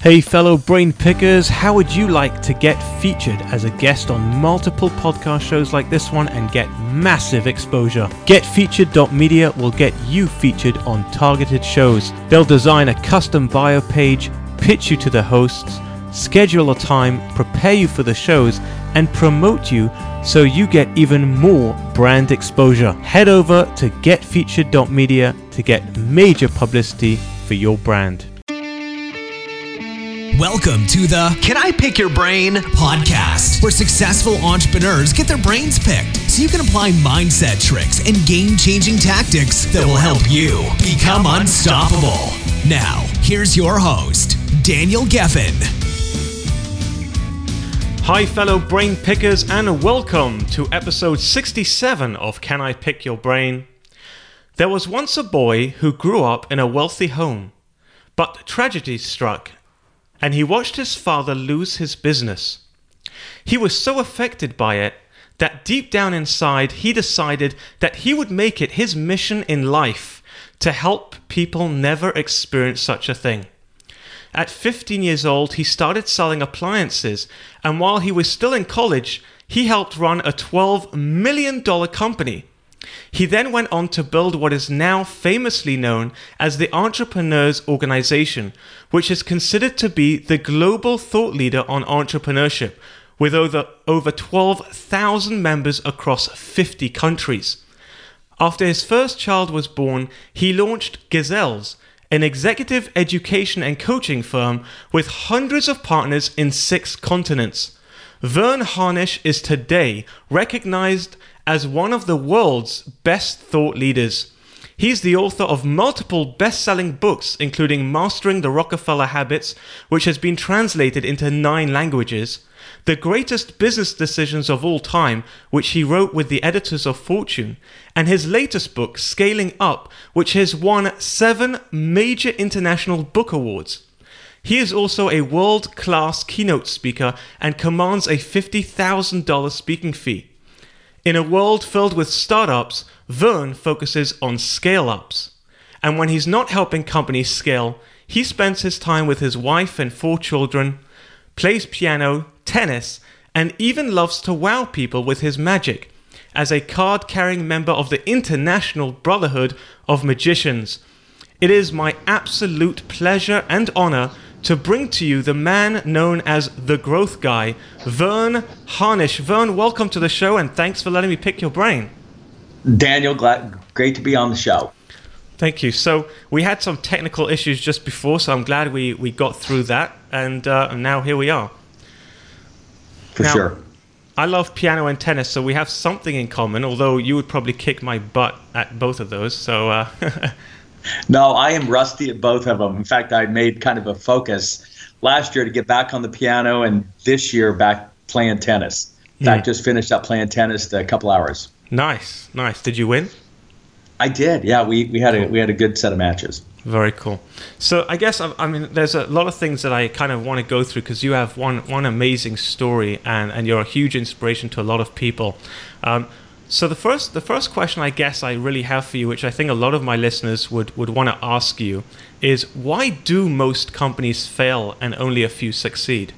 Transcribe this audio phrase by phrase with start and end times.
[0.00, 4.20] Hey, fellow brain pickers, how would you like to get featured as a guest on
[4.36, 8.06] multiple podcast shows like this one and get massive exposure?
[8.24, 12.12] GetFeatured.media will get you featured on targeted shows.
[12.28, 15.80] They'll design a custom bio page, pitch you to the hosts,
[16.12, 18.60] schedule a time, prepare you for the shows,
[18.94, 19.90] and promote you
[20.24, 22.92] so you get even more brand exposure.
[22.92, 27.16] Head over to GetFeatured.media to get major publicity
[27.48, 28.37] for your brand.
[30.38, 35.80] Welcome to the Can I Pick Your Brain podcast, where successful entrepreneurs get their brains
[35.80, 40.62] picked so you can apply mindset tricks and game changing tactics that will help you
[40.78, 42.32] become unstoppable.
[42.68, 45.56] Now, here's your host, Daniel Geffen.
[48.04, 53.66] Hi, fellow brain pickers, and welcome to episode 67 of Can I Pick Your Brain?
[54.54, 57.50] There was once a boy who grew up in a wealthy home,
[58.14, 59.50] but tragedy struck
[60.20, 62.60] and he watched his father lose his business.
[63.44, 64.94] He was so affected by it
[65.38, 70.22] that deep down inside he decided that he would make it his mission in life
[70.58, 73.46] to help people never experience such a thing.
[74.34, 77.28] At 15 years old, he started selling appliances,
[77.64, 82.44] and while he was still in college, he helped run a $12 million company.
[83.10, 88.52] He then went on to build what is now famously known as the Entrepreneurs Organization,
[88.90, 92.72] which is considered to be the global thought leader on entrepreneurship,
[93.18, 97.58] with over, over 12,000 members across 50 countries.
[98.40, 101.76] After his first child was born, he launched Gazelles,
[102.10, 107.76] an executive education and coaching firm with hundreds of partners in six continents.
[108.22, 111.16] Verne Harnish is today recognized
[111.46, 114.32] as one of the world's best thought leaders.
[114.78, 119.56] He's the author of multiple best selling books, including Mastering the Rockefeller Habits,
[119.88, 122.44] which has been translated into nine languages,
[122.84, 127.56] The Greatest Business Decisions of All Time, which he wrote with the editors of Fortune,
[127.96, 133.82] and his latest book, Scaling Up, which has won seven major international book awards.
[134.44, 140.30] He is also a world class keynote speaker and commands a $50,000 speaking fee.
[141.04, 145.32] In a world filled with startups, Verne focuses on scale ups.
[145.82, 149.92] And when he's not helping companies scale, he spends his time with his wife and
[149.92, 150.78] four children,
[151.36, 153.00] plays piano, tennis,
[153.34, 155.90] and even loves to wow people with his magic
[156.34, 159.56] as a card carrying member of the International Brotherhood
[159.88, 160.80] of Magicians.
[161.40, 164.10] It is my absolute pleasure and honor
[164.42, 167.54] to bring to you the man known as the growth guy,
[167.84, 169.18] Verne Harnish.
[169.18, 171.90] Verne, welcome to the show and thanks for letting me pick your brain.
[172.76, 174.72] Daniel, glad, great to be on the show.
[175.36, 175.70] Thank you.
[175.70, 179.64] So we had some technical issues just before, so I'm glad we, we got through
[179.64, 181.50] that, and, uh, now here we are.
[183.12, 183.58] For now, sure.
[184.18, 186.64] I love piano and tennis, so we have something in common.
[186.64, 189.32] Although you would probably kick my butt at both of those.
[189.36, 189.70] So.
[189.70, 189.88] Uh,
[191.08, 192.76] no, I am rusty at both of them.
[192.76, 194.66] In fact, I made kind of a focus
[195.02, 198.92] last year to get back on the piano, and this year back playing tennis.
[199.20, 199.50] In fact, hmm.
[199.50, 201.48] just finished up playing tennis a couple hours.
[201.70, 202.62] Nice, nice.
[202.62, 203.08] Did you win?
[204.00, 204.44] I did.
[204.44, 206.42] Yeah, we, we had a we had a good set of matches.
[206.64, 207.20] Very cool.
[207.58, 210.38] So I guess I, mean there's a lot of things that I kind of want
[210.38, 213.96] to go through because you have one one amazing story and and you're a huge
[213.96, 215.36] inspiration to a lot of people.
[215.82, 216.08] Um,
[216.48, 219.30] so the first the first question I guess I really have for you, which I
[219.30, 221.84] think a lot of my listeners would would want to ask you,
[222.20, 226.12] is why do most companies fail and only a few succeed?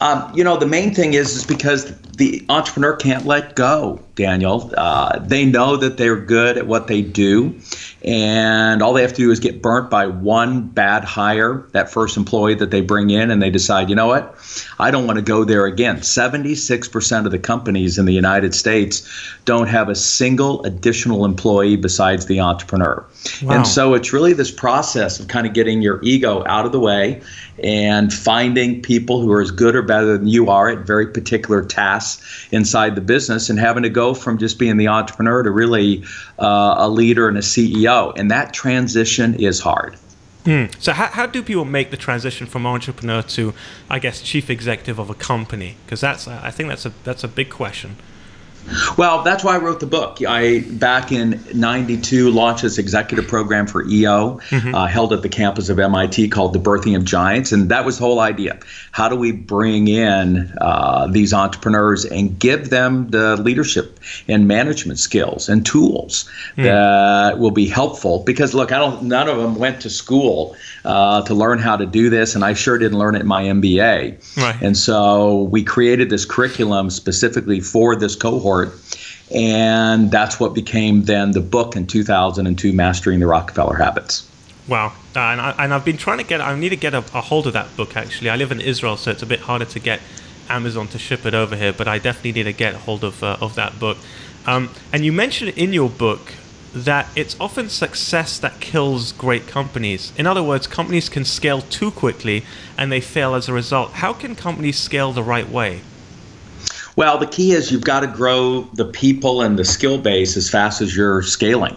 [0.00, 4.72] Um, you know, the main thing is is because the entrepreneur can't let go, Daniel.
[4.74, 7.60] Uh, they know that they're good at what they do,
[8.02, 12.16] and all they have to do is get burnt by one bad hire, that first
[12.16, 14.34] employee that they bring in, and they decide, you know what,
[14.78, 15.96] I don't want to go there again.
[15.96, 19.06] 76% of the companies in the United States
[19.44, 23.04] don't have a single additional employee besides the entrepreneur.
[23.42, 23.56] Wow.
[23.56, 26.80] And so it's really this process of kind of getting your ego out of the
[26.80, 27.20] way
[27.62, 31.62] and finding people who are as good or better than you are at very particular
[31.62, 32.05] tasks
[32.50, 36.04] inside the business and having to go from just being the entrepreneur to really
[36.38, 38.12] uh, a leader and a CEO.
[38.18, 39.96] And that transition is hard.
[40.44, 40.72] Mm.
[40.80, 43.52] So how, how do people make the transition from entrepreneur to,
[43.90, 45.76] I guess, chief executive of a company?
[45.84, 47.96] Because that's I think that's a that's a big question.
[48.98, 50.18] Well, that's why I wrote the book.
[50.26, 54.74] I back in '92 launched this executive program for EO, mm-hmm.
[54.74, 57.98] uh, held at the campus of MIT called the Birthing of Giants, and that was
[57.98, 58.58] the whole idea.
[58.92, 64.98] How do we bring in uh, these entrepreneurs and give them the leadership and management
[64.98, 66.64] skills and tools mm.
[66.64, 68.22] that will be helpful?
[68.24, 69.04] Because look, I don't.
[69.04, 72.54] None of them went to school uh, to learn how to do this, and I
[72.54, 74.36] sure didn't learn it in my MBA.
[74.36, 74.62] Right.
[74.62, 78.55] And so we created this curriculum specifically for this cohort
[79.34, 84.28] and that's what became then the book in 2002, Mastering the Rockefeller Habits.
[84.68, 84.92] Wow.
[85.14, 87.20] Uh, and, I, and I've been trying to get, I need to get a, a,
[87.20, 88.30] hold of that book actually.
[88.30, 90.00] I live in Israel, so it's a bit harder to get
[90.48, 93.36] Amazon to ship it over here, but I definitely need to get hold of, uh,
[93.40, 93.98] of that book.
[94.46, 96.32] Um, and you mentioned in your book
[96.72, 100.12] that it's often success that kills great companies.
[100.16, 102.44] In other words, companies can scale too quickly
[102.76, 103.92] and they fail as a result.
[103.92, 105.80] How can companies scale the right way?
[106.96, 110.48] Well, the key is you've got to grow the people and the skill base as
[110.48, 111.76] fast as you're scaling.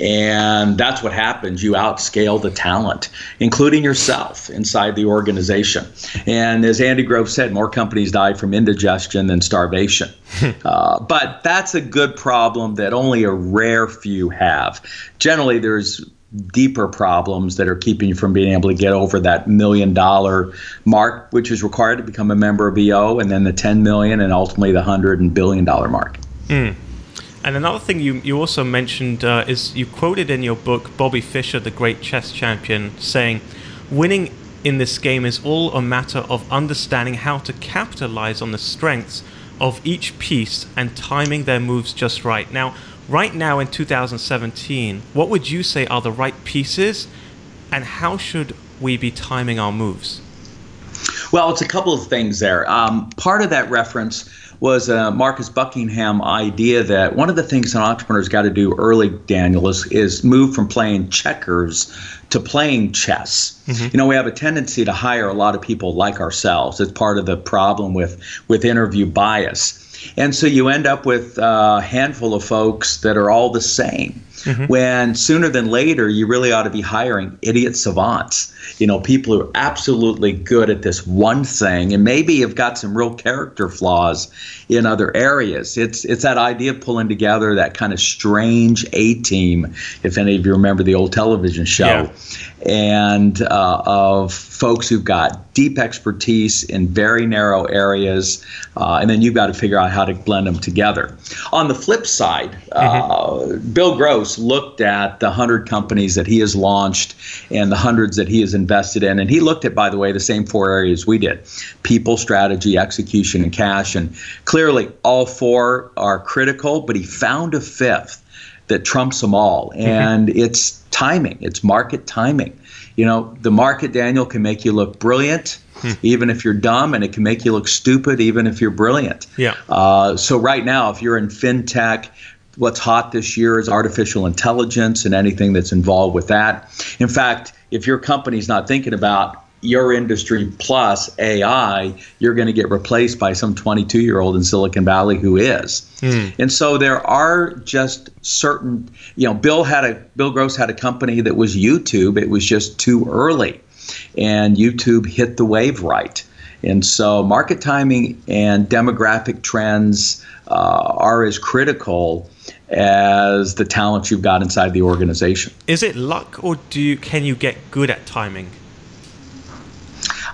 [0.00, 1.62] And that's what happens.
[1.62, 5.84] You outscale the talent, including yourself inside the organization.
[6.26, 10.08] And as Andy Grove said, more companies die from indigestion than starvation.
[10.64, 14.80] uh, but that's a good problem that only a rare few have.
[15.18, 16.04] Generally, there's
[16.52, 20.52] deeper problems that are keeping you from being able to get over that million dollar
[20.84, 24.20] mark, which is required to become a member of EO, and then the 10 million
[24.20, 26.18] and ultimately the 100 and billion dollar mark.
[26.48, 26.74] Mm.
[27.44, 31.20] And another thing you, you also mentioned uh, is you quoted in your book Bobby
[31.20, 33.42] Fischer, the great chess champion, saying,
[33.90, 34.32] Winning
[34.64, 39.22] in this game is all a matter of understanding how to capitalize on the strengths
[39.60, 42.50] of each piece and timing their moves just right.
[42.50, 42.74] Now,
[43.08, 47.08] right now in 2017, what would you say are the right pieces,
[47.70, 50.20] and how should we be timing our moves?
[51.32, 52.68] Well, it's a couple of things there.
[52.70, 54.30] Um, part of that reference
[54.60, 58.74] was uh, Marcus Buckingham idea that one of the things an entrepreneur's got to do
[58.76, 61.94] early, Daniel, is, is move from playing checkers
[62.30, 63.62] to playing chess.
[63.66, 63.88] Mm-hmm.
[63.92, 66.80] You know, we have a tendency to hire a lot of people like ourselves.
[66.80, 69.83] It's part of the problem with with interview bias.
[70.16, 74.22] And so you end up with a handful of folks that are all the same.
[74.44, 74.66] Mm-hmm.
[74.66, 78.52] When sooner than later, you really ought to be hiring idiot savants.
[78.78, 82.78] You know, people who are absolutely good at this one thing and maybe have got
[82.78, 84.30] some real character flaws
[84.68, 85.76] in other areas.
[85.76, 90.36] It's it's that idea of pulling together that kind of strange A team, if any
[90.36, 91.84] of you remember the old television show.
[91.86, 92.10] Yeah
[92.64, 98.44] and uh, of folks who've got deep expertise in very narrow areas,
[98.76, 101.16] uh, and then you've got to figure out how to blend them together.
[101.52, 103.72] On the flip side, uh, mm-hmm.
[103.72, 107.14] Bill Gross looked at the 100 companies that he has launched
[107.50, 110.12] and the hundreds that he has invested in, and he looked at, by the way,
[110.12, 111.40] the same four areas we did
[111.82, 113.94] people, strategy, execution, and cash.
[113.94, 114.14] And
[114.44, 118.22] clearly, all four are critical, but he found a fifth
[118.68, 119.70] that trumps them all.
[119.70, 119.80] Mm-hmm.
[119.80, 120.38] And mm-hmm.
[120.38, 122.58] it's timing, it's market timing.
[122.96, 125.58] You know, the market, Daniel, can make you look brilliant.
[125.74, 125.90] Hmm.
[126.02, 129.26] Even if you're dumb, and it can make you look stupid, even if you're brilliant.
[129.36, 129.56] Yeah.
[129.68, 132.08] Uh, so right now, if you're in fintech,
[132.56, 136.70] what's hot this year is artificial intelligence and anything that's involved with that.
[136.98, 142.52] In fact, if your company's not thinking about your industry plus AI, you're going to
[142.52, 145.90] get replaced by some 22 year old in Silicon Valley who is.
[146.00, 146.34] Mm.
[146.38, 150.74] And so there are just certain, you know, Bill had a Bill Gross had a
[150.74, 152.20] company that was YouTube.
[152.20, 153.60] It was just too early,
[154.18, 156.22] and YouTube hit the wave right.
[156.64, 162.28] And so market timing and demographic trends uh, are as critical
[162.68, 165.52] as the talent you've got inside the organization.
[165.66, 168.48] Is it luck, or do you, can you get good at timing?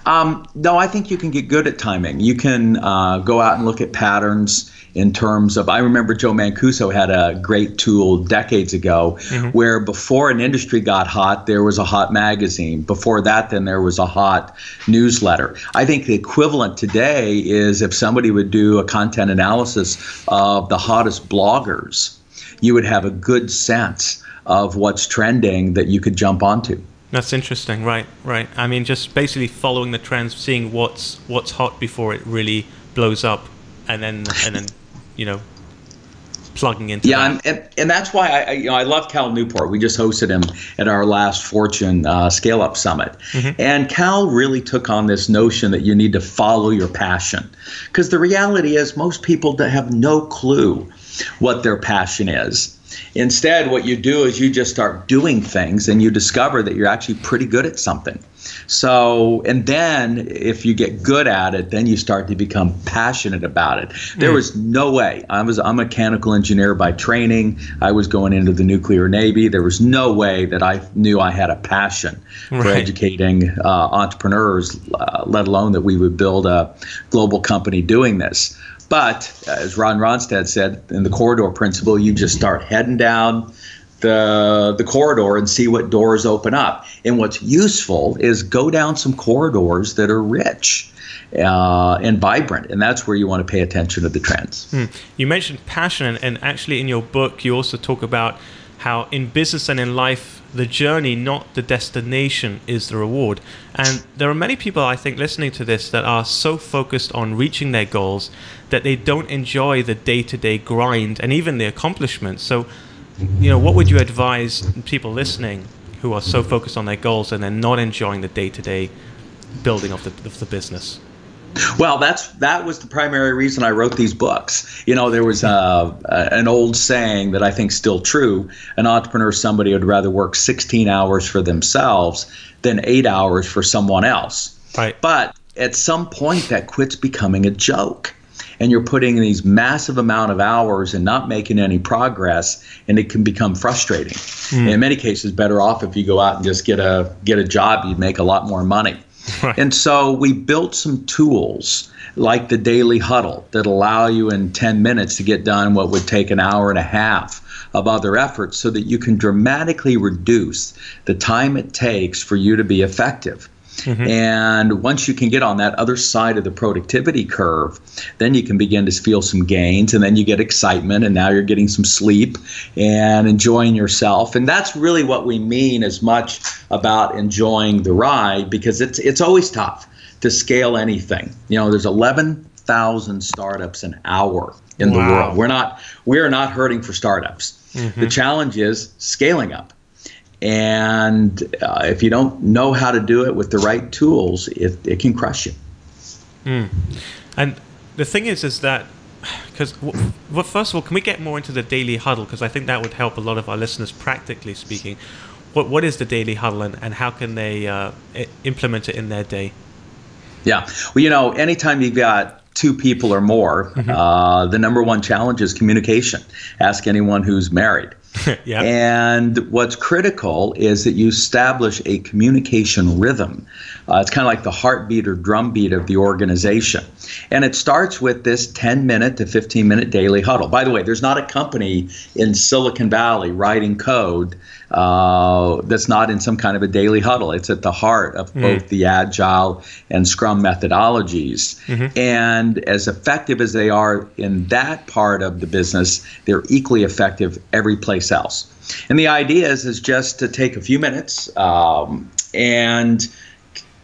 [0.07, 2.21] Um, no, I think you can get good at timing.
[2.21, 5.69] You can uh, go out and look at patterns in terms of.
[5.69, 9.49] I remember Joe Mancuso had a great tool decades ago mm-hmm.
[9.51, 12.83] where before an industry got hot, there was a hot magazine.
[12.83, 14.57] Before that, then there was a hot
[14.89, 15.57] newsletter.
[15.75, 20.79] I think the equivalent today is if somebody would do a content analysis of the
[20.79, 22.17] hottest bloggers,
[22.61, 26.83] you would have a good sense of what's trending that you could jump onto.
[27.11, 28.07] That's interesting, right?
[28.25, 28.49] Right.
[28.57, 33.25] I mean, just basically following the trends, seeing what's what's hot before it really blows
[33.25, 33.47] up,
[33.89, 34.67] and then and then
[35.21, 35.39] you know
[36.55, 39.71] plugging into yeah and, and, and, that's why I, you know I love Cal Newport.
[39.71, 40.43] We just hosted him
[40.79, 43.15] at our last Fortune uh, Scale Up Summit.
[43.33, 43.61] Mm-hmm.
[43.61, 47.49] and Cal really took on this notion that you need to follow your passion.
[47.87, 50.91] Because the reality is most people that have no clue
[51.39, 52.80] what their passion is
[53.15, 56.89] Instead, what you do is you just start doing things and you discover that you're
[56.89, 58.19] actually pretty good at something.
[58.67, 63.45] So, and then if you get good at it, then you start to become passionate
[63.45, 63.93] about it.
[64.17, 64.35] There mm.
[64.35, 65.25] was no way.
[65.29, 67.59] I was I'm a mechanical engineer by training.
[67.83, 69.49] I was going into the nuclear navy.
[69.49, 72.63] There was no way that I knew I had a passion right.
[72.63, 76.75] for educating uh, entrepreneurs, uh, let alone that we would build a
[77.11, 78.57] global company doing this.
[78.91, 83.55] But as Ron Ronstadt said in the corridor principle, you just start heading down
[84.01, 86.85] the the corridor and see what doors open up.
[87.05, 90.93] And what's useful is go down some corridors that are rich.
[91.33, 94.69] Uh, and vibrant, and that's where you want to pay attention to the trends.
[94.73, 94.87] Hmm.
[95.17, 98.37] You mentioned passion, and actually in your book, you also talk about
[98.79, 103.41] how in business and in life, the journey, not the destination, is the reward.
[103.77, 107.37] And there are many people, I think, listening to this that are so focused on
[107.37, 108.31] reaching their goals
[108.71, 112.43] that they don't enjoy the day to day grind and even the accomplishments.
[112.43, 112.67] So,
[113.39, 115.67] you know, what would you advise people listening
[116.03, 118.91] who are so focused on their goals and they're not enjoying the day to day
[119.63, 121.01] building of the, of the business?
[121.79, 124.85] Well, that's that was the primary reason I wrote these books.
[124.87, 129.31] You know, there was uh, an old saying that I think still true: an entrepreneur
[129.31, 132.31] is somebody who'd rather work 16 hours for themselves
[132.63, 134.57] than eight hours for someone else.
[134.79, 134.95] Right.
[135.01, 138.15] But at some point, that quits becoming a joke
[138.61, 143.09] and you're putting these massive amount of hours and not making any progress and it
[143.09, 144.71] can become frustrating mm.
[144.71, 147.45] in many cases better off if you go out and just get a get a
[147.45, 148.97] job you'd make a lot more money
[149.43, 149.59] Right.
[149.59, 154.83] And so we built some tools like the daily huddle that allow you in 10
[154.83, 158.59] minutes to get done what would take an hour and a half of other efforts
[158.59, 160.75] so that you can dramatically reduce
[161.05, 163.49] the time it takes for you to be effective.
[163.79, 164.07] Mm-hmm.
[164.09, 167.81] And once you can get on that other side of the productivity curve,
[168.19, 171.31] then you can begin to feel some gains and then you get excitement and now
[171.31, 172.37] you're getting some sleep
[172.77, 174.35] and enjoying yourself.
[174.35, 179.21] And that's really what we mean as much about enjoying the ride because it's it's
[179.21, 179.87] always tough
[180.21, 181.35] to scale anything.
[181.49, 184.97] You know, there's 11,000 startups an hour in wow.
[184.97, 185.37] the world.
[185.37, 187.57] We're not we're not hurting for startups.
[187.73, 188.01] Mm-hmm.
[188.01, 189.73] The challenge is scaling up.
[190.43, 194.79] And uh, if you don't know how to do it with the right tools, it,
[194.87, 195.53] it can crush you.
[196.45, 196.69] Mm.
[197.37, 197.57] And
[197.97, 198.87] the thing is, is that
[199.51, 202.25] because well, first of all, can we get more into the daily huddle?
[202.25, 204.97] Because I think that would help a lot of our listeners, practically speaking.
[205.53, 207.93] What what is the daily huddle, and, and how can they uh,
[208.45, 209.53] implement it in their day?
[210.45, 213.91] Yeah, well, you know, anytime you've got two people or more, mm-hmm.
[213.91, 216.23] uh, the number one challenge is communication.
[216.61, 217.91] Ask anyone who's married.
[218.45, 218.63] yeah.
[218.63, 223.47] And what's critical is that you establish a communication rhythm.
[223.89, 226.85] Uh, it's kind of like the heartbeat or drumbeat of the organization.
[227.31, 230.49] And it starts with this 10 minute to 15 minute daily huddle.
[230.49, 234.37] By the way, there's not a company in Silicon Valley writing code
[234.71, 237.33] uh, that's not in some kind of a daily huddle.
[237.33, 238.43] It's at the heart of mm.
[238.43, 241.61] both the agile and scrum methodologies.
[241.67, 241.99] Mm-hmm.
[241.99, 247.39] And as effective as they are in that part of the business, they're equally effective
[247.53, 248.47] every place else.
[248.89, 253.09] And the idea is, is just to take a few minutes um, and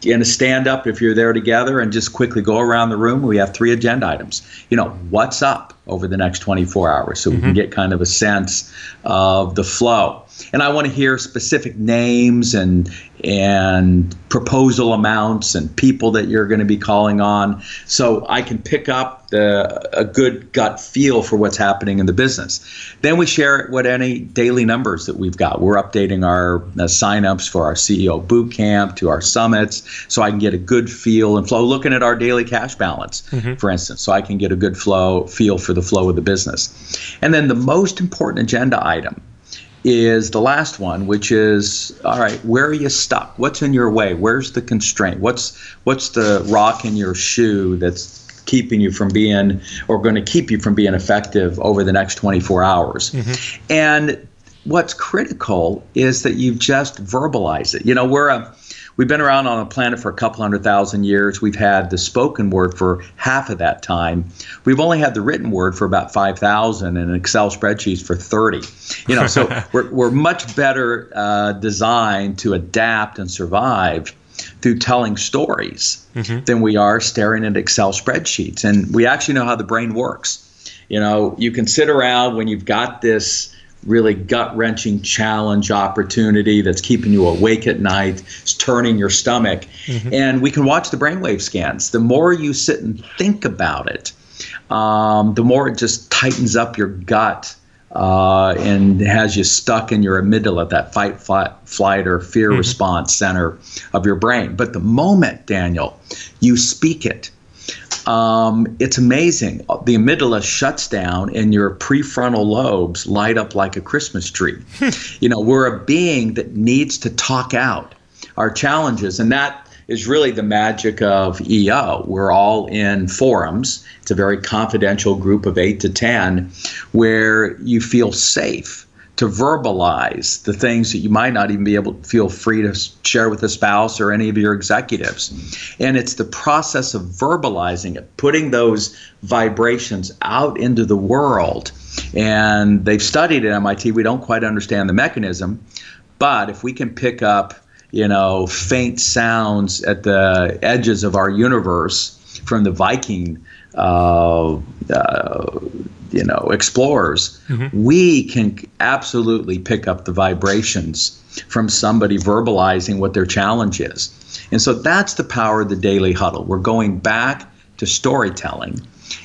[0.05, 3.23] and stand up if you're there together and just quickly go around the room.
[3.23, 4.47] We have three agenda items.
[4.69, 7.45] You know, what's up over the next 24 hours so we mm-hmm.
[7.45, 10.23] can get kind of a sense of the flow.
[10.53, 12.89] And I want to hear specific names and
[13.23, 18.59] and proposal amounts and people that you're going to be calling on so I can
[18.59, 22.63] pick up the, a good gut feel for what's happening in the business.
[23.01, 25.61] Then we share what any daily numbers that we've got.
[25.61, 30.29] We're updating our uh, signups for our CEO boot camp to our summits so I
[30.29, 33.55] can get a good feel and flow looking at our daily cash balance mm-hmm.
[33.55, 36.21] for instance so I can get a good flow feel for the flow of the
[36.21, 37.17] business.
[37.21, 39.21] And then the most important agenda item
[39.83, 42.43] is the last one, which is all right.
[42.43, 43.37] Where are you stuck?
[43.37, 44.13] What's in your way?
[44.13, 45.21] Where's the constraint?
[45.21, 50.21] What's what's the rock in your shoe that's keeping you from being or going to
[50.21, 53.11] keep you from being effective over the next 24 hours?
[53.11, 53.63] Mm-hmm.
[53.71, 54.27] And
[54.65, 57.85] what's critical is that you just verbalize it.
[57.85, 58.53] You know, we're a
[58.97, 61.41] we've been around on the planet for a couple hundred thousand years.
[61.41, 64.25] We've had the spoken word for half of that time.
[64.65, 68.61] We've only had the written word for about 5,000 and Excel spreadsheets for 30.
[69.07, 74.13] You know, so we're, we're much better uh, designed to adapt and survive
[74.61, 76.43] through telling stories mm-hmm.
[76.45, 78.63] than we are staring at Excel spreadsheets.
[78.63, 80.43] And we actually know how the brain works.
[80.89, 83.53] You know, you can sit around when you've got this
[83.87, 89.65] really gut wrenching challenge opportunity that's keeping you awake at night, it's turning your stomach.
[89.85, 90.13] Mm-hmm.
[90.13, 91.91] And we can watch the brainwave scans.
[91.91, 94.11] The more you sit and think about it,
[94.69, 97.55] um, the more it just tightens up your gut
[97.95, 102.59] uh, and has you stuck in your amygdala, that fight, flight, flight or fear mm-hmm.
[102.59, 103.57] response center
[103.93, 104.55] of your brain.
[104.55, 105.99] But the moment, Daniel,
[106.41, 107.31] you speak it,
[108.07, 109.57] um, it's amazing.
[109.57, 114.63] The amygdala shuts down, and your prefrontal lobes light up like a Christmas tree.
[115.19, 117.93] you know, we're a being that needs to talk out
[118.37, 122.05] our challenges, and that is really the magic of EO.
[122.07, 123.85] We're all in forums.
[124.01, 126.49] It's a very confidential group of eight to 10
[126.93, 128.86] where you feel safe
[129.17, 132.73] to verbalize the things that you might not even be able to feel free to
[133.03, 135.75] share with a spouse or any of your executives.
[135.79, 141.71] And it's the process of verbalizing it, putting those vibrations out into the world.
[142.15, 143.91] And they've studied at MIT.
[143.91, 145.65] We don't quite understand the mechanism,
[146.19, 147.55] but if we can pick up
[147.91, 153.45] you know, faint sounds at the edges of our universe from the Viking,
[153.75, 154.59] uh,
[154.93, 155.59] uh,
[156.11, 157.83] you know, explorers, mm-hmm.
[157.83, 164.13] we can absolutely pick up the vibrations from somebody verbalizing what their challenge is.
[164.51, 166.43] And so that's the power of the daily huddle.
[166.43, 168.81] We're going back to storytelling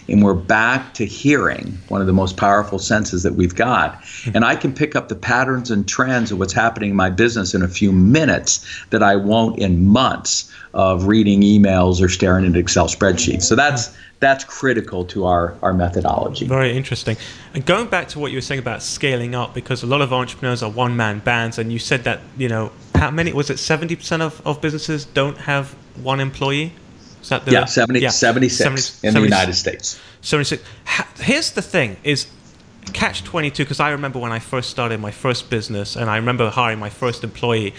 [0.09, 4.03] and we're back to hearing, one of the most powerful senses that we've got.
[4.25, 4.31] Hmm.
[4.37, 7.55] And I can pick up the patterns and trends of what's happening in my business
[7.55, 12.57] in a few minutes that I won't in months of reading emails or staring at
[12.57, 13.43] Excel spreadsheets.
[13.43, 16.47] So that's that's critical to our, our methodology.
[16.47, 17.17] Very interesting.
[17.55, 20.13] And going back to what you were saying about scaling up, because a lot of
[20.13, 23.57] entrepreneurs are one man bands, and you said that, you know, how many was it
[23.57, 26.73] 70% of, of businesses don't have one employee?
[27.21, 30.01] Is that the, yeah, 70, yeah, 76 70, in 70, the United States.
[30.21, 30.63] 76.
[31.19, 32.29] Here's the thing is
[32.93, 36.51] catch 22 because I remember when I first started my first business and I remember
[36.51, 37.75] hiring my first employee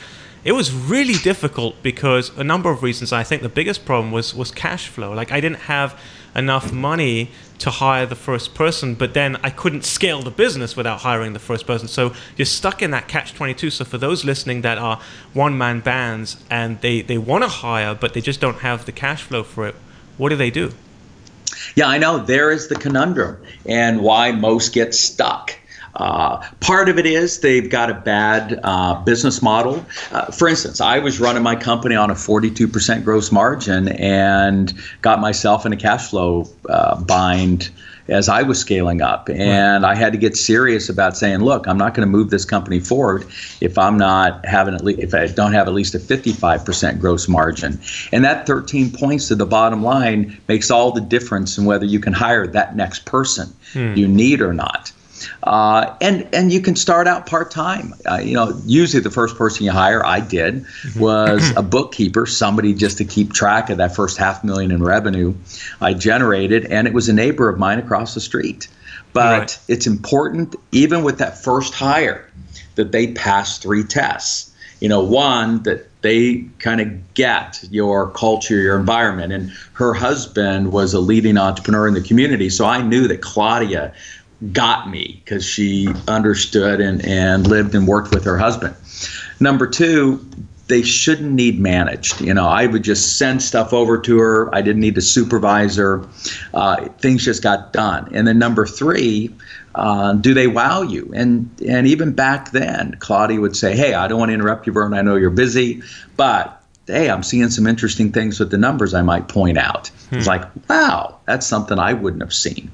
[0.46, 3.14] it was really difficult because a number of reasons.
[3.14, 5.14] I think the biggest problem was was cash flow.
[5.14, 5.98] Like I didn't have
[6.36, 11.02] enough money to hire the first person, but then I couldn't scale the business without
[11.02, 11.88] hiring the first person.
[11.88, 13.70] So you're stuck in that catch 22.
[13.70, 15.00] So for those listening that are
[15.34, 18.92] one man bands and they, they want to hire, but they just don't have the
[18.92, 19.76] cash flow for it,
[20.18, 20.74] what do they do?
[21.76, 22.18] Yeah, I know.
[22.18, 25.56] There is the conundrum and why most get stuck.
[25.96, 29.86] Uh, part of it is they've got a bad uh, business model.
[30.12, 35.20] Uh, for instance, I was running my company on a 42% gross margin and got
[35.20, 37.70] myself in a cash flow uh, bind
[38.10, 39.30] as I was scaling up.
[39.30, 39.92] And right.
[39.92, 42.80] I had to get serious about saying, look, I'm not going to move this company
[42.80, 43.26] forward
[43.62, 47.28] if I'm not having at least, if I don't have at least a 55% gross
[47.28, 47.80] margin.
[48.12, 52.00] And that 13 points to the bottom line makes all the difference in whether you
[52.00, 53.94] can hire that next person hmm.
[53.96, 54.92] you need or not.
[55.44, 57.94] Uh, and and you can start out part time.
[58.10, 61.00] Uh, you know, usually the first person you hire, I did, mm-hmm.
[61.00, 65.34] was a bookkeeper, somebody just to keep track of that first half million in revenue
[65.82, 68.68] I generated, and it was a neighbor of mine across the street.
[69.12, 69.60] But right.
[69.68, 72.30] it's important, even with that first hire,
[72.76, 74.52] that they pass three tests.
[74.80, 79.32] You know, one that they kind of get your culture, your environment.
[79.32, 82.50] And her husband was a leading entrepreneur in the community.
[82.50, 83.94] So I knew that Claudia
[84.52, 88.76] got me because she understood and, and lived and worked with her husband.
[89.40, 90.26] Number two,
[90.68, 92.22] they shouldn't need managed.
[92.22, 94.54] You know, I would just send stuff over to her.
[94.54, 96.08] I didn't need to supervise her.
[96.54, 98.10] Uh, things just got done.
[98.14, 99.34] And then number three,
[99.76, 101.12] uh, do they wow you?
[101.14, 104.74] And and even back then, Claudia would say, "Hey, I don't want to interrupt you,
[104.74, 104.94] Verne.
[104.94, 105.82] I know you're busy,
[106.18, 109.88] but." Hey, I'm seeing some interesting things with the numbers I might point out.
[110.10, 110.18] Hmm.
[110.18, 112.70] It's like, wow, that's something I wouldn't have seen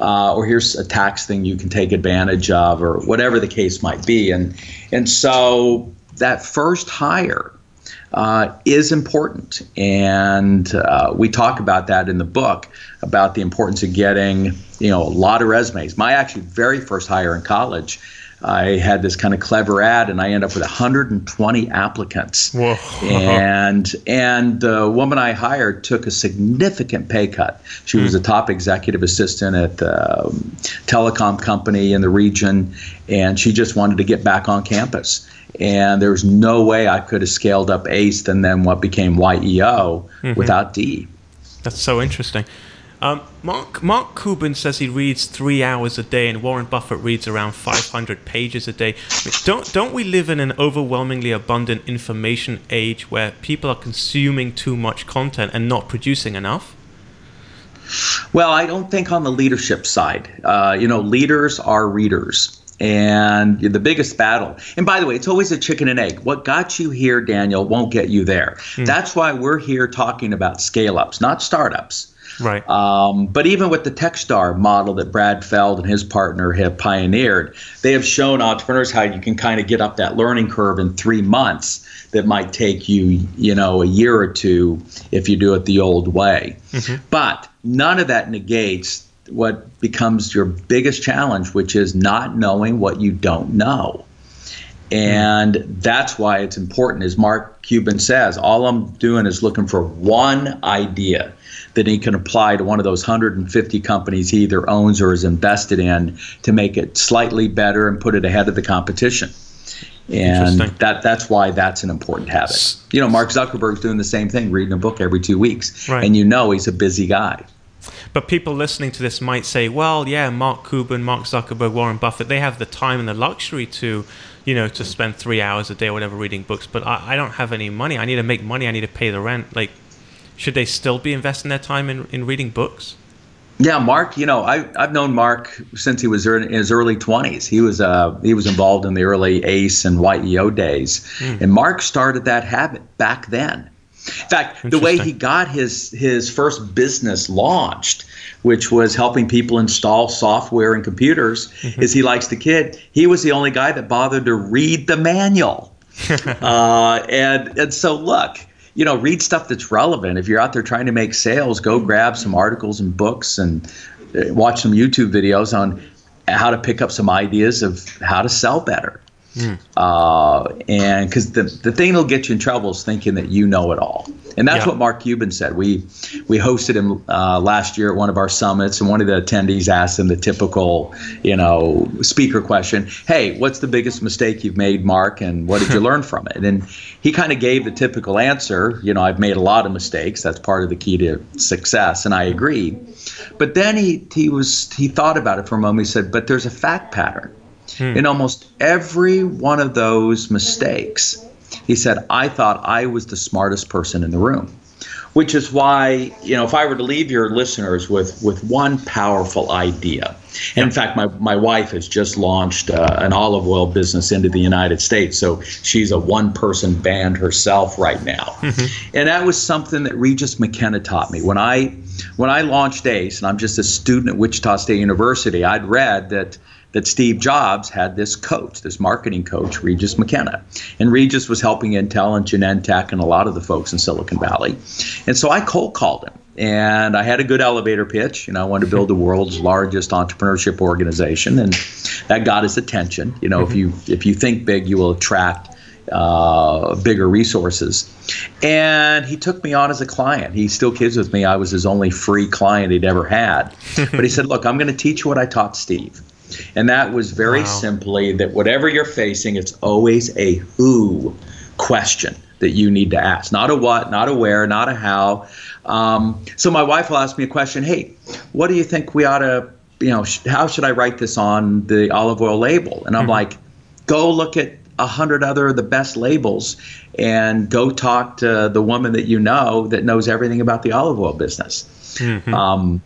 [0.00, 3.82] uh, or here's a tax thing you can take advantage of, or whatever the case
[3.82, 4.30] might be.
[4.30, 4.54] And
[4.92, 7.52] and so that first hire
[8.12, 12.68] uh, is important, and uh, we talk about that in the book
[13.02, 15.98] about the importance of getting you know a lot of resumes.
[15.98, 18.00] My actually very first hire in college
[18.42, 22.52] I had this kind of clever ad, and I end up with 120 applicants.
[22.52, 22.76] Whoa.
[23.02, 27.60] And and the woman I hired took a significant pay cut.
[27.84, 28.04] She mm.
[28.04, 30.34] was a top executive assistant at the um,
[30.86, 32.74] telecom company in the region,
[33.08, 35.28] and she just wanted to get back on campus.
[35.58, 39.16] And there was no way I could have scaled up ACE and then what became
[39.16, 40.34] YEO mm-hmm.
[40.34, 41.08] without D.
[41.64, 42.44] That's so interesting.
[43.00, 47.28] Um, Mark Mark Cuban says he reads three hours a day, and Warren Buffett reads
[47.28, 48.94] around 500 pages a day.
[49.10, 53.76] I mean, don't don't we live in an overwhelmingly abundant information age where people are
[53.76, 56.74] consuming too much content and not producing enough?
[58.32, 60.28] Well, I don't think on the leadership side.
[60.42, 62.54] Uh, you know, leaders are readers.
[62.80, 66.20] And the biggest battle, and by the way, it's always a chicken and egg.
[66.20, 68.56] What got you here, Daniel, won't get you there.
[68.76, 68.86] Mm.
[68.86, 72.68] That's why we're here talking about scale ups, not startups Right.
[72.68, 77.54] Um, but even with the Techstar model that Brad Feld and his partner have pioneered,
[77.82, 80.94] they have shown entrepreneurs how you can kind of get up that learning curve in
[80.94, 85.54] three months that might take you, you know, a year or two if you do
[85.54, 86.56] it the old way.
[86.72, 87.02] Mm-hmm.
[87.10, 93.00] But none of that negates what becomes your biggest challenge, which is not knowing what
[93.00, 94.04] you don't know.
[94.90, 94.94] Mm-hmm.
[94.94, 99.82] And that's why it's important, as Mark Cuban says, all I'm doing is looking for
[99.82, 101.32] one idea
[101.74, 105.24] that he can apply to one of those 150 companies he either owns or is
[105.24, 109.30] invested in to make it slightly better and put it ahead of the competition.
[110.10, 112.76] And that that's why that's an important habit.
[112.92, 115.86] You know, Mark Zuckerberg's doing the same thing, reading a book every two weeks.
[115.88, 116.02] Right.
[116.02, 117.44] And you know he's a busy guy.
[118.12, 122.28] But people listening to this might say, well, yeah, Mark Cuban, Mark Zuckerberg, Warren Buffett,
[122.28, 124.04] they have the time and the luxury to
[124.44, 127.16] you know, to spend three hours a day or whatever reading books, but I, I
[127.16, 127.98] don't have any money.
[127.98, 128.66] I need to make money.
[128.66, 129.54] I need to pay the rent.
[129.54, 129.70] Like,
[130.36, 132.96] should they still be investing their time in, in reading books?
[133.58, 134.16] Yeah, Mark.
[134.16, 137.46] You know, I, I've known Mark since he was in his early twenties.
[137.46, 141.40] He was uh, he was involved in the early ACE and YEO days, mm.
[141.40, 143.68] and Mark started that habit back then.
[144.06, 148.04] In fact, the way he got his his first business launched
[148.42, 151.82] which was helping people install software and computers, mm-hmm.
[151.82, 152.80] is he likes the kid.
[152.92, 155.74] He was the only guy that bothered to read the manual.
[156.26, 158.38] uh, and and so look,
[158.74, 160.18] you know, read stuff that's relevant.
[160.18, 163.66] If you're out there trying to make sales, go grab some articles and books and
[164.14, 165.82] uh, watch some YouTube videos on
[166.28, 169.00] how to pick up some ideas of how to sell better.
[169.34, 169.58] Mm.
[169.76, 173.46] Uh, and because the, the thing that'll get you in trouble is thinking that you
[173.46, 174.08] know it all.
[174.36, 174.68] And that's yeah.
[174.68, 175.56] what Mark Cuban said.
[175.56, 175.78] We
[176.28, 179.20] we hosted him uh, last year at one of our summits, and one of the
[179.20, 184.56] attendees asked him the typical, you know, speaker question: "Hey, what's the biggest mistake you've
[184.56, 186.64] made, Mark, and what did you learn from it?" And
[187.00, 188.78] he kind of gave the typical answer.
[188.84, 190.22] You know, I've made a lot of mistakes.
[190.22, 192.78] That's part of the key to success, and I agree.
[193.38, 195.88] But then he he was he thought about it for a moment.
[195.88, 197.34] He said, "But there's a fact pattern."
[197.76, 197.96] Hmm.
[197.96, 201.24] In almost every one of those mistakes,
[201.66, 204.54] he said, I thought I was the smartest person in the room.
[205.14, 208.78] Which is why, you know, if I were to leave your listeners with, with one
[208.84, 210.16] powerful idea,
[210.56, 214.28] and in fact, my, my wife has just launched uh, an olive oil business into
[214.28, 215.18] the United States.
[215.18, 218.36] So she's a one person band herself right now.
[218.40, 218.96] Mm-hmm.
[218.96, 221.22] And that was something that Regis McKenna taught me.
[221.22, 221.76] When I,
[222.16, 226.10] when I launched ACE, and I'm just a student at Wichita State University, I'd read
[226.10, 226.38] that
[226.72, 230.44] that Steve Jobs had this coach, this marketing coach, Regis McKenna.
[230.78, 234.18] And Regis was helping Intel and Genentech and a lot of the folks in Silicon
[234.18, 234.50] Valley.
[235.06, 236.12] And so I cold called him.
[236.38, 238.28] And I had a good elevator pitch.
[238.28, 241.52] You know, I wanted to build the world's largest entrepreneurship organization, and
[242.06, 243.14] that got his attention.
[243.20, 245.56] You know, if you if you think big, you will attract
[245.90, 247.92] uh, bigger resources.
[248.42, 250.34] And he took me on as a client.
[250.34, 251.24] He still kids with me.
[251.24, 253.54] I was his only free client he'd ever had.
[253.76, 256.00] but he said, Look, I'm going to teach you what I taught Steve.
[256.54, 257.46] And that was very wow.
[257.46, 261.16] simply that whatever you're facing, it's always a who
[261.56, 263.32] question that you need to ask.
[263.32, 265.26] Not a what, not a where, not a how.
[265.68, 267.94] Um, so my wife will ask me a question Hey,
[268.32, 269.50] what do you think we ought to,
[269.80, 272.84] you know, sh- how should I write this on the olive oil label?
[272.86, 273.10] And I'm mm-hmm.
[273.10, 273.36] like,
[273.86, 276.56] go look at a hundred other of the best labels
[276.98, 280.98] and go talk to the woman that you know that knows everything about the olive
[280.98, 281.64] oil business.
[281.98, 282.32] Mm-hmm.
[282.32, 282.82] Um,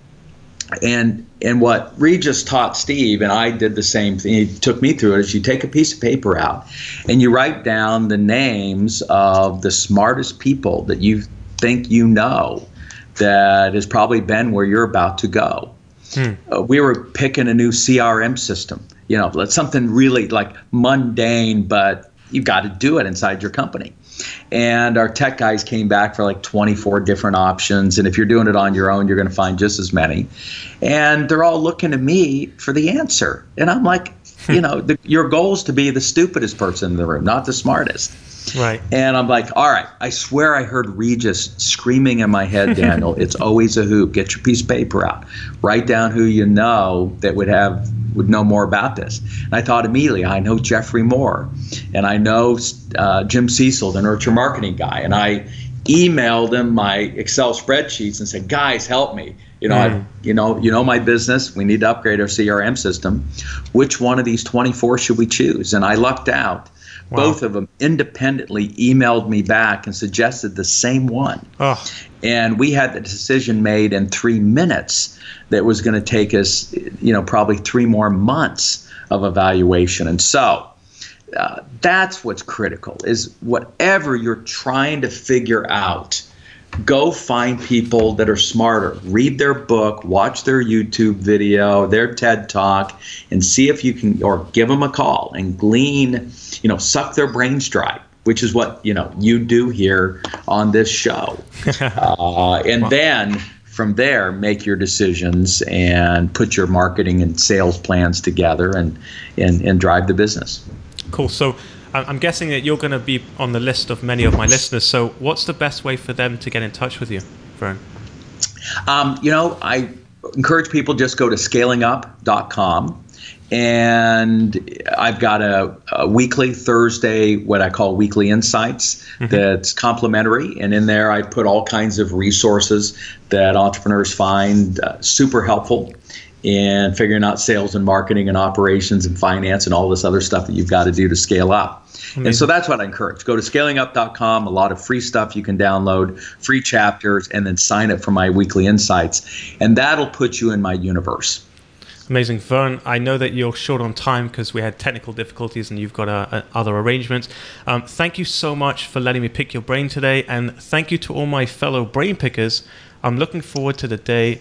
[0.81, 4.33] and and what Regis taught Steve, and I did the same thing.
[4.33, 5.21] He took me through it.
[5.21, 6.67] Is you take a piece of paper out,
[7.09, 11.23] and you write down the names of the smartest people that you
[11.59, 12.67] think you know
[13.17, 15.75] that has probably been where you're about to go.
[16.15, 16.33] Hmm.
[16.53, 18.87] Uh, we were picking a new CRM system.
[19.09, 23.93] You know, something really like mundane, but you've got to do it inside your company.
[24.51, 27.99] And our tech guys came back for like 24 different options.
[27.99, 30.29] And if you're doing it on your own, you're going to find just as many.
[30.81, 33.47] And they're all looking to me for the answer.
[33.57, 34.13] And I'm like,
[34.49, 37.45] you know, the, your goal is to be the stupidest person in the room, not
[37.45, 38.13] the smartest.
[38.57, 38.81] Right.
[38.91, 43.15] And I'm like, all right, I swear I heard Regis screaming in my head, Daniel,
[43.15, 44.13] it's always a hoop.
[44.13, 45.25] Get your piece of paper out.
[45.63, 49.21] Write down who you know that would have would know more about this.
[49.45, 51.49] And I thought immediately, I know Geoffrey Moore,
[51.95, 52.59] and I know
[52.97, 55.47] uh, Jim Cecil, the nurture marketing guy, and I
[55.85, 59.35] emailed them my Excel spreadsheets and said, guys, help me.
[59.61, 60.03] You know, mm.
[60.03, 61.55] I, you know, you know my business.
[61.55, 63.29] We need to upgrade our CRM system.
[63.73, 65.73] Which one of these 24 should we choose?
[65.73, 66.69] And I lucked out.
[67.11, 67.17] Wow.
[67.17, 71.47] Both of them independently emailed me back and suggested the same one.
[71.61, 71.85] Oh.
[72.23, 75.19] And we had the decision made in three minutes
[75.51, 80.09] that was going to take us, you know, probably three more months of evaluation.
[80.09, 80.72] And so
[81.37, 86.23] uh, that's what's critical is whatever you're trying to figure out,
[86.85, 88.99] go find people that are smarter.
[89.05, 94.23] Read their book, watch their YouTube video, their TED Talk, and see if you can,
[94.23, 96.31] or give them a call and glean,
[96.63, 98.01] you know, suck their brains dry.
[98.25, 101.43] Which is what you know you do here on this show,
[101.81, 108.21] uh, and then from there make your decisions and put your marketing and sales plans
[108.21, 108.97] together and
[109.37, 110.65] and, and drive the business.
[111.13, 111.29] Cool.
[111.29, 111.57] So
[111.95, 114.85] I'm guessing that you're going to be on the list of many of my listeners.
[114.85, 117.21] So, what's the best way for them to get in touch with you,
[117.59, 117.79] Verne?
[118.89, 119.91] Um, you know, I
[120.35, 123.05] encourage people just go to scalingup.com
[123.51, 129.27] and I've got a, a, weekly Thursday, what I call weekly insights, mm-hmm.
[129.27, 130.59] that's complimentary.
[130.59, 132.99] And in there, I put all kinds of resources
[133.29, 135.93] that entrepreneurs find uh, super helpful
[136.43, 140.47] in figuring out sales and marketing and operations and finance and all this other stuff
[140.47, 141.89] that you've got to do to scale up.
[141.93, 142.27] Amazing.
[142.27, 143.25] And so that's what I encourage.
[143.25, 147.57] Go to scalingup.com, a lot of free stuff you can download, free chapters, and then
[147.57, 149.55] sign up for my weekly insights.
[149.61, 151.45] And that'll put you in my universe.
[152.11, 152.41] Amazing.
[152.41, 155.93] Verne, I know that you're short on time because we had technical difficulties and you've
[155.93, 157.29] got uh, uh, other arrangements.
[157.67, 160.25] Um, thank you so much for letting me pick your brain today.
[160.25, 162.65] And thank you to all my fellow brain pickers.
[163.03, 164.41] I'm looking forward to the day